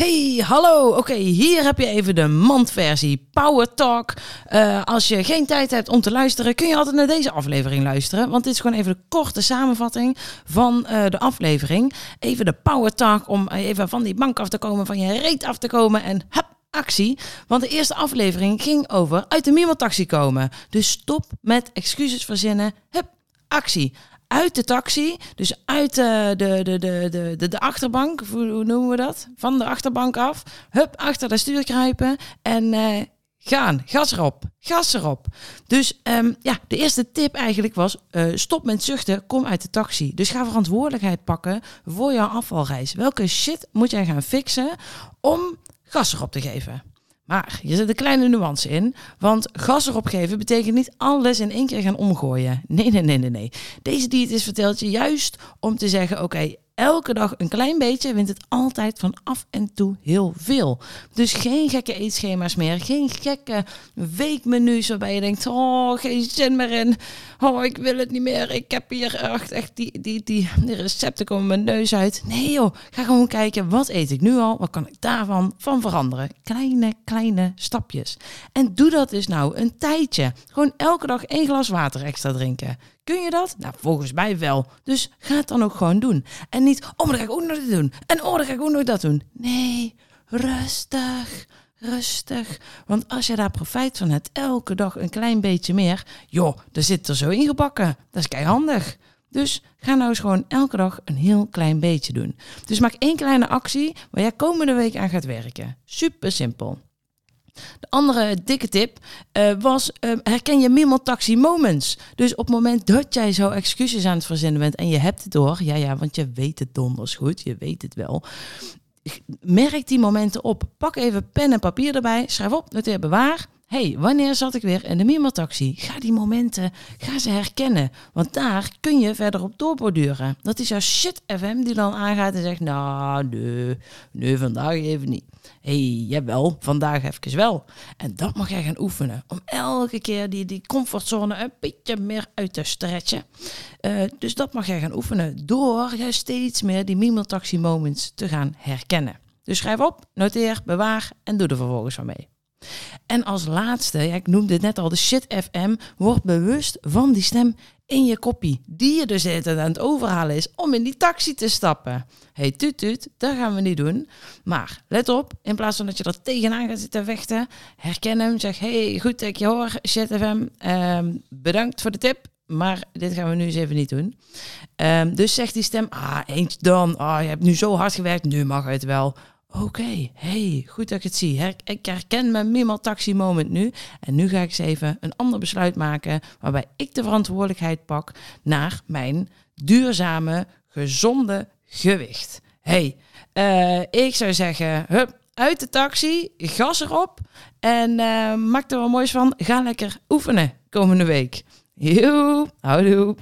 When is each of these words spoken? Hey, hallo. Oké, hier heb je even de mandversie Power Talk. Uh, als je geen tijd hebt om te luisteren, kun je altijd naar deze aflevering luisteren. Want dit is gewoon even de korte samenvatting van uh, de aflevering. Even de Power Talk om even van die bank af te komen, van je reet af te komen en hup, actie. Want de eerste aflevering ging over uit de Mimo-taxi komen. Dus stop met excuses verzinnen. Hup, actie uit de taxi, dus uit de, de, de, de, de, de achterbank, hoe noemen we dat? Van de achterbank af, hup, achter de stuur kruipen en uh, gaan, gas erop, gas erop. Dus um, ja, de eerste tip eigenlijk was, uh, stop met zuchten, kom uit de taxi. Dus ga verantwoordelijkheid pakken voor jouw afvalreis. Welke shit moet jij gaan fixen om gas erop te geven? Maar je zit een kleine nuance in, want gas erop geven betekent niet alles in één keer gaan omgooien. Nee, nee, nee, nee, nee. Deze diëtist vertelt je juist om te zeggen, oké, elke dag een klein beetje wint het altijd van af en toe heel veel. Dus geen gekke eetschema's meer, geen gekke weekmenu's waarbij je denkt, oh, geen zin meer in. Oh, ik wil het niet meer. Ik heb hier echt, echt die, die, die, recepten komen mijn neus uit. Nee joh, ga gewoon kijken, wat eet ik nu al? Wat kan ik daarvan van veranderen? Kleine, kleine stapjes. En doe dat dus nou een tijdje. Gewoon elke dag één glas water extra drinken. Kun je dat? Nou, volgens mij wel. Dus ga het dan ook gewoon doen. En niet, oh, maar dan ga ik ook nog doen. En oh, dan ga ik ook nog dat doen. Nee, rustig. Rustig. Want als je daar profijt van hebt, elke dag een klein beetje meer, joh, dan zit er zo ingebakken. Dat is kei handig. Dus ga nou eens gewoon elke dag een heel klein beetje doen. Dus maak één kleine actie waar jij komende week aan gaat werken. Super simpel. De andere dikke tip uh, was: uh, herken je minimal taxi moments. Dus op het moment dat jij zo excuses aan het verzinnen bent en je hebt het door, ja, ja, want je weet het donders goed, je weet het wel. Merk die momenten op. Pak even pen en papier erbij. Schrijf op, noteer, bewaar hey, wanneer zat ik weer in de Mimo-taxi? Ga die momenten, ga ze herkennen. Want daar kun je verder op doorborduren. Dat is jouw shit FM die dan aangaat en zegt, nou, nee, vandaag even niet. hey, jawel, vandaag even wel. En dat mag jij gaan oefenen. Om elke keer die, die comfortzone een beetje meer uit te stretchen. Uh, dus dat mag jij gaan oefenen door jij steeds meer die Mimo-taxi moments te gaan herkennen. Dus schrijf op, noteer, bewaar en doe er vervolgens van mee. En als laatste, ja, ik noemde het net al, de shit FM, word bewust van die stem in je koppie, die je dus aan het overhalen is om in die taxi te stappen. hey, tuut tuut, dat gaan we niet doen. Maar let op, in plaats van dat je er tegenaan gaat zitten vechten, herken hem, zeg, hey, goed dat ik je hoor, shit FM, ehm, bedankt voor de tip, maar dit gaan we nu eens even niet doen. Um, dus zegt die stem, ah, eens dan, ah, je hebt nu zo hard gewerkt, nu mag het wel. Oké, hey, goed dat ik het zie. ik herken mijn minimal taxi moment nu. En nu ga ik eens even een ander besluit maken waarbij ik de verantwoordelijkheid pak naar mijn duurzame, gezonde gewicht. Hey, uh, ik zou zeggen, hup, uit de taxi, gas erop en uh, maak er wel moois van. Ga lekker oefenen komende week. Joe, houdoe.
Hey, 0.00 0.42
hallo. 0.46 0.96
Oké, 0.96 1.14
hier 1.14 1.62
heb 1.62 1.78
je 1.78 1.86
even 1.86 2.14
de 2.14 2.28
mandversie 2.28 3.28
Power 3.32 3.74
Talk. 3.74 4.14
Uh, 4.52 4.82
als 4.84 5.08
je 5.08 5.24
geen 5.24 5.46
tijd 5.46 5.70
hebt 5.70 5.88
om 5.88 6.00
te 6.00 6.10
luisteren, 6.10 6.54
kun 6.54 6.68
je 6.68 6.76
altijd 6.76 6.96
naar 6.96 7.06
deze 7.06 7.30
aflevering 7.30 7.84
luisteren. 7.84 8.30
Want 8.30 8.44
dit 8.44 8.52
is 8.52 8.60
gewoon 8.60 8.78
even 8.78 8.92
de 8.92 9.02
korte 9.08 9.42
samenvatting 9.42 10.16
van 10.44 10.86
uh, 10.90 11.06
de 11.06 11.18
aflevering. 11.18 11.92
Even 12.18 12.44
de 12.44 12.52
Power 12.52 12.94
Talk 12.94 13.28
om 13.28 13.48
even 13.48 13.88
van 13.88 14.02
die 14.02 14.14
bank 14.14 14.38
af 14.40 14.48
te 14.48 14.58
komen, 14.58 14.86
van 14.86 14.98
je 14.98 15.20
reet 15.20 15.44
af 15.44 15.58
te 15.58 15.68
komen 15.68 16.02
en 16.02 16.20
hup, 16.28 16.46
actie. 16.70 17.18
Want 17.46 17.62
de 17.62 17.68
eerste 17.68 17.94
aflevering 17.94 18.62
ging 18.62 18.90
over 18.90 19.24
uit 19.28 19.44
de 19.44 19.52
Mimo-taxi 19.52 20.06
komen. 20.06 20.50
Dus 20.70 20.90
stop 20.90 21.24
met 21.40 21.70
excuses 21.72 22.24
verzinnen. 22.24 22.72
Hup, 22.90 23.06
actie 23.48 23.94
uit 24.30 24.54
de 24.54 24.64
taxi, 24.64 25.16
dus 25.34 25.62
uit 25.64 25.94
de, 25.94 26.34
de, 26.36 26.62
de, 26.62 26.78
de, 26.78 27.34
de, 27.36 27.48
de 27.48 27.60
achterbank, 27.60 28.22
hoe 28.30 28.64
noemen 28.64 28.88
we 28.88 28.96
dat? 28.96 29.28
Van 29.36 29.58
de 29.58 29.64
achterbank 29.64 30.16
af, 30.16 30.42
hup, 30.70 30.96
achter 30.96 31.28
de 31.28 31.36
stuur 31.36 31.64
kruipen 31.64 32.16
en 32.42 32.72
uh, 32.72 33.02
gaan, 33.38 33.82
gas 33.86 34.12
erop, 34.12 34.44
gas 34.58 34.94
erop. 34.94 35.26
Dus 35.66 36.00
um, 36.02 36.36
ja, 36.40 36.58
de 36.68 36.76
eerste 36.76 37.12
tip 37.12 37.34
eigenlijk 37.34 37.74
was, 37.74 37.96
uh, 38.10 38.36
stop 38.36 38.64
met 38.64 38.82
zuchten, 38.82 39.26
kom 39.26 39.46
uit 39.46 39.62
de 39.62 39.70
taxi. 39.70 40.14
Dus 40.14 40.30
ga 40.30 40.44
verantwoordelijkheid 40.44 41.24
pakken 41.24 41.60
voor 41.84 42.12
jouw 42.12 42.28
afvalreis. 42.28 42.94
Welke 42.94 43.26
shit 43.26 43.68
moet 43.72 43.90
jij 43.90 44.04
gaan 44.04 44.22
fixen 44.22 44.70
om 45.20 45.56
gas 45.82 46.14
erop 46.14 46.32
te 46.32 46.40
geven? 46.40 46.82
Maar 47.30 47.60
je 47.62 47.76
zit 47.76 47.88
een 47.88 47.94
kleine 47.94 48.28
nuance 48.28 48.68
in, 48.68 48.94
want 49.18 49.48
gas 49.52 49.86
erop 49.86 50.06
geven 50.06 50.38
betekent 50.38 50.74
niet 50.74 50.94
alles 50.96 51.40
in 51.40 51.50
één 51.50 51.66
keer 51.66 51.82
gaan 51.82 51.96
omgooien. 51.96 52.62
Nee, 52.66 52.90
nee, 52.90 53.02
nee, 53.02 53.18
nee, 53.18 53.30
nee. 53.30 53.50
Deze 53.82 54.08
diëtist 54.08 54.44
vertelt 54.44 54.80
je 54.80 54.90
juist 54.90 55.36
om 55.60 55.76
te 55.76 55.88
zeggen, 55.88 56.22
oké, 56.22 56.54
elke 56.80 57.14
dag 57.14 57.34
een 57.36 57.48
klein 57.48 57.78
beetje 57.78 58.14
wint 58.14 58.28
het 58.28 58.44
altijd 58.48 58.98
van 58.98 59.14
af 59.24 59.46
en 59.50 59.74
toe 59.74 59.96
heel 60.02 60.32
veel. 60.36 60.78
Dus 61.12 61.32
geen 61.32 61.68
gekke 61.68 61.94
eetschema's 61.94 62.54
meer, 62.54 62.80
geen 62.80 63.10
gekke 63.10 63.64
weekmenu's 63.94 64.88
waarbij 64.88 65.14
je 65.14 65.20
denkt, 65.20 65.46
oh, 65.46 65.98
geen 65.98 66.22
zin 66.22 66.56
meer 66.56 66.70
in. 66.70 66.96
Oh, 67.40 67.64
ik 67.64 67.76
wil 67.76 67.98
het 67.98 68.10
niet 68.10 68.22
meer. 68.22 68.50
Ik 68.50 68.70
heb 68.70 68.90
hier 68.90 69.14
echt, 69.14 69.52
echt 69.52 69.70
die, 69.74 70.00
die, 70.00 70.22
die, 70.22 70.48
recepten 70.64 71.26
komen 71.26 71.46
mijn 71.46 71.64
neus 71.64 71.94
uit. 71.94 72.22
Nee 72.26 72.50
joh, 72.50 72.74
ga 72.90 73.04
gewoon 73.04 73.26
kijken, 73.26 73.68
wat 73.68 73.88
eet 73.88 74.10
ik 74.10 74.20
nu 74.20 74.36
al? 74.36 74.58
Wat 74.58 74.70
kan 74.70 74.86
ik 74.86 74.94
daarvan 74.98 75.54
van 75.58 75.80
veranderen? 75.80 76.28
Kleine, 76.42 76.94
kleine 77.04 77.52
stapjes. 77.54 78.16
En 78.52 78.74
doe 78.74 78.90
dat 78.90 79.10
dus 79.10 79.26
nou 79.26 79.56
een 79.56 79.78
tijdje. 79.78 80.32
Gewoon 80.46 80.72
elke 80.76 81.06
dag 81.06 81.24
één 81.24 81.46
glas 81.46 81.68
water 81.68 82.04
extra 82.04 82.32
drinken. 82.32 82.78
Kun 83.10 83.22
je 83.22 83.30
dat? 83.30 83.54
Nou, 83.58 83.74
volgens 83.78 84.12
mij 84.12 84.38
wel. 84.38 84.66
Dus 84.82 85.10
ga 85.18 85.34
het 85.34 85.48
dan 85.48 85.62
ook 85.62 85.74
gewoon 85.74 85.98
doen. 85.98 86.24
En 86.48 86.62
niet, 86.62 86.84
oh, 86.96 87.06
maar 87.06 87.06
dan 87.06 87.16
ga 87.16 87.22
ik 87.22 87.30
ook 87.30 87.46
nog 87.46 87.58
doen. 87.68 87.92
En 88.06 88.22
oh, 88.22 88.36
dan 88.36 88.46
ga 88.46 88.52
ik 88.52 88.60
ook 88.60 88.70
nog 88.70 88.82
dat 88.82 89.00
doen. 89.00 89.22
Nee, 89.32 89.94
rustig. 90.26 91.46
Rustig. 91.74 92.60
Want 92.86 93.08
als 93.08 93.26
je 93.26 93.36
daar 93.36 93.50
profijt 93.50 93.98
van 93.98 94.10
hebt, 94.10 94.30
elke 94.32 94.74
dag 94.74 94.98
een 94.98 95.08
klein 95.08 95.40
beetje 95.40 95.74
meer, 95.74 96.06
joh, 96.28 96.58
dan 96.72 96.82
zit 96.82 97.08
er 97.08 97.16
zo 97.16 97.28
ingebakken. 97.28 97.96
Dat 98.10 98.22
is 98.22 98.28
kei 98.28 98.44
handig. 98.44 98.96
Dus 99.28 99.62
ga 99.76 99.94
nou 99.94 100.08
eens 100.08 100.18
gewoon 100.18 100.44
elke 100.48 100.76
dag 100.76 101.00
een 101.04 101.16
heel 101.16 101.46
klein 101.46 101.80
beetje 101.80 102.12
doen. 102.12 102.36
Dus 102.66 102.80
maak 102.80 102.94
één 102.98 103.16
kleine 103.16 103.48
actie 103.48 103.96
waar 104.10 104.22
jij 104.22 104.32
komende 104.32 104.72
week 104.72 104.96
aan 104.96 105.08
gaat 105.08 105.24
werken. 105.24 105.76
Super 105.84 106.32
simpel. 106.32 106.78
De 107.80 107.86
andere 107.90 108.36
dikke 108.44 108.68
tip 108.68 108.98
uh, 109.32 109.52
was: 109.58 109.90
uh, 110.00 110.18
herken 110.22 110.60
je 110.60 110.68
minimal 110.68 111.02
taxi 111.02 111.36
moments. 111.36 111.98
Dus 112.14 112.34
op 112.34 112.46
het 112.46 112.54
moment 112.54 112.86
dat 112.86 113.14
jij 113.14 113.32
zo 113.32 113.48
excuses 113.48 114.04
aan 114.04 114.16
het 114.16 114.26
verzinnen 114.26 114.60
bent 114.60 114.74
en 114.74 114.88
je 114.88 114.98
hebt 114.98 115.22
het 115.22 115.32
door, 115.32 115.62
ja, 115.62 115.74
ja, 115.74 115.96
want 115.96 116.16
je 116.16 116.30
weet 116.34 116.58
het 116.58 116.74
donders 116.74 117.14
goed, 117.14 117.40
je 117.40 117.56
weet 117.58 117.82
het 117.82 117.94
wel. 117.94 118.24
Merk 119.40 119.86
die 119.86 119.98
momenten 119.98 120.44
op. 120.44 120.62
Pak 120.78 120.96
even 120.96 121.30
pen 121.30 121.52
en 121.52 121.60
papier 121.60 121.94
erbij. 121.94 122.24
Schrijf 122.26 122.52
op, 122.52 122.72
noteer, 122.72 122.98
bewaar 122.98 123.46
hey, 123.70 123.96
wanneer 123.98 124.34
zat 124.34 124.54
ik 124.54 124.62
weer 124.62 124.84
in 124.84 124.98
de 124.98 125.04
Mimo-taxi? 125.04 125.74
Ga 125.76 125.98
die 125.98 126.12
momenten, 126.12 126.72
ga 126.98 127.18
ze 127.18 127.30
herkennen. 127.30 127.90
Want 128.12 128.32
daar 128.34 128.70
kun 128.80 128.98
je 128.98 129.14
verder 129.14 129.42
op 129.42 129.58
doorborduren. 129.58 130.36
Dat 130.42 130.58
is 130.58 130.68
jouw 130.68 130.80
shit 130.80 131.22
FM 131.26 131.62
die 131.62 131.74
dan 131.74 131.92
aangaat 131.92 132.34
en 132.34 132.42
zegt, 132.42 132.60
nou, 132.60 133.24
nee, 134.12 134.38
vandaag 134.38 134.72
even 134.72 135.08
niet. 135.08 135.24
hey, 135.60 136.04
jawel, 136.08 136.56
vandaag 136.60 137.04
even 137.04 137.36
wel. 137.36 137.64
En 137.96 138.14
dat 138.16 138.36
mag 138.36 138.50
jij 138.50 138.62
gaan 138.62 138.80
oefenen. 138.80 139.24
Om 139.28 139.40
elke 139.44 140.00
keer 140.00 140.30
die, 140.30 140.44
die 140.44 140.66
comfortzone 140.66 141.42
een 141.42 141.52
beetje 141.60 141.96
meer 141.96 142.26
uit 142.34 142.52
te 142.52 142.62
stretchen. 142.62 143.24
Uh, 143.80 144.02
dus 144.18 144.34
dat 144.34 144.52
mag 144.52 144.66
jij 144.66 144.80
gaan 144.80 144.94
oefenen 144.94 145.46
door 145.46 145.94
jij 145.96 146.10
steeds 146.10 146.62
meer 146.62 146.84
die 146.84 146.96
Mimo-taxi 146.96 147.58
moments 147.58 148.12
te 148.14 148.28
gaan 148.28 148.54
herkennen. 148.56 149.18
Dus 149.42 149.58
schrijf 149.58 149.80
op, 149.80 150.04
noteer, 150.14 150.60
bewaar 150.64 151.10
en 151.24 151.36
doe 151.36 151.48
er 151.48 151.56
vervolgens 151.56 151.94
van 151.94 152.06
mee. 152.06 152.28
En 153.06 153.24
als 153.24 153.46
laatste, 153.46 153.98
ja, 153.98 154.14
ik 154.14 154.26
noemde 154.26 154.52
het 154.52 154.62
net 154.62 154.78
al, 154.78 154.88
de 154.88 154.96
shit 154.96 155.26
FM, 155.28 155.74
word 155.96 156.22
bewust 156.22 156.78
van 156.80 157.12
die 157.12 157.22
stem 157.22 157.54
in 157.86 158.04
je 158.04 158.18
koppie, 158.18 158.60
die 158.66 158.98
je 158.98 159.06
dus 159.06 159.26
aan 159.26 159.56
het 159.58 159.78
overhalen 159.78 160.36
is 160.36 160.48
om 160.56 160.74
in 160.74 160.82
die 160.82 160.96
taxi 160.96 161.34
te 161.34 161.48
stappen. 161.48 162.06
hey, 162.32 162.50
tuut 162.50 162.76
tuut, 162.76 163.08
dat 163.16 163.36
gaan 163.36 163.54
we 163.54 163.60
niet 163.60 163.76
doen. 163.76 164.08
Maar 164.44 164.82
let 164.88 165.08
op, 165.08 165.32
in 165.42 165.56
plaats 165.56 165.76
van 165.76 165.86
dat 165.86 165.98
je 165.98 166.04
er 166.04 166.22
tegenaan 166.22 166.68
gaat 166.68 166.78
zitten 166.78 167.04
vechten, 167.04 167.48
herken 167.76 168.20
hem, 168.20 168.38
zeg, 168.38 168.58
hey, 168.58 168.98
goed 169.00 169.18
dat 169.18 169.28
ik 169.28 169.36
je 169.36 169.46
hoor, 169.46 169.70
shit 169.88 170.06
FM, 170.06 170.46
ehm, 170.58 171.16
bedankt 171.28 171.80
voor 171.80 171.90
de 171.90 171.98
tip, 171.98 172.26
maar 172.46 172.82
dit 172.92 173.12
gaan 173.12 173.28
we 173.28 173.34
nu 173.34 173.44
eens 173.44 173.54
even 173.54 173.76
niet 173.76 173.88
doen. 173.88 174.18
Um, 174.76 175.14
dus 175.14 175.34
zegt 175.34 175.54
die 175.54 175.62
stem, 175.62 175.86
ah, 175.88 176.20
eens 176.26 176.58
dan, 176.58 176.96
ah, 176.96 177.22
je 177.22 177.28
hebt 177.28 177.42
nu 177.42 177.54
zo 177.54 177.76
hard 177.76 177.94
gewerkt, 177.94 178.24
nu 178.24 178.44
mag 178.44 178.64
het 178.64 178.84
wel. 178.84 179.16
Oké, 179.52 180.10
hey, 180.14 180.64
goed 180.66 180.88
dat 180.88 180.98
ik 180.98 181.04
het 181.04 181.14
zie. 181.14 181.56
ik 181.64 181.86
herken 181.86 182.30
mijn 182.30 182.50
minimal 182.50 182.80
taxi 182.80 183.14
moment 183.14 183.50
nu. 183.50 183.72
En 184.00 184.14
nu 184.14 184.28
ga 184.28 184.40
ik 184.40 184.48
eens 184.48 184.58
even 184.58 184.96
een 185.00 185.16
ander 185.16 185.38
besluit 185.38 185.76
maken 185.76 186.20
waarbij 186.40 186.64
ik 186.76 186.94
de 186.94 187.02
verantwoordelijkheid 187.02 187.86
pak 187.86 188.12
naar 188.42 188.80
mijn 188.86 189.28
duurzame, 189.54 190.46
gezonde 190.68 191.48
gewicht. 191.64 192.40
Hey, 192.60 192.96
uh, 193.34 193.80
ik 193.80 194.14
zou 194.14 194.34
zeggen, 194.34 194.84
hup, 194.88 195.18
uit 195.34 195.60
de 195.60 195.68
taxi, 195.68 196.28
gas 196.36 196.80
erop 196.80 197.20
en 197.60 197.90
uh, 197.90 198.34
maak 198.34 198.70
er 198.70 198.78
wel 198.78 198.88
moois 198.88 199.10
van. 199.10 199.34
Ga 199.36 199.62
lekker 199.62 199.96
oefenen 200.08 200.52
komende 200.68 201.04
week. 201.04 201.42
Joe, 201.74 202.46
houdoe. 202.60 203.16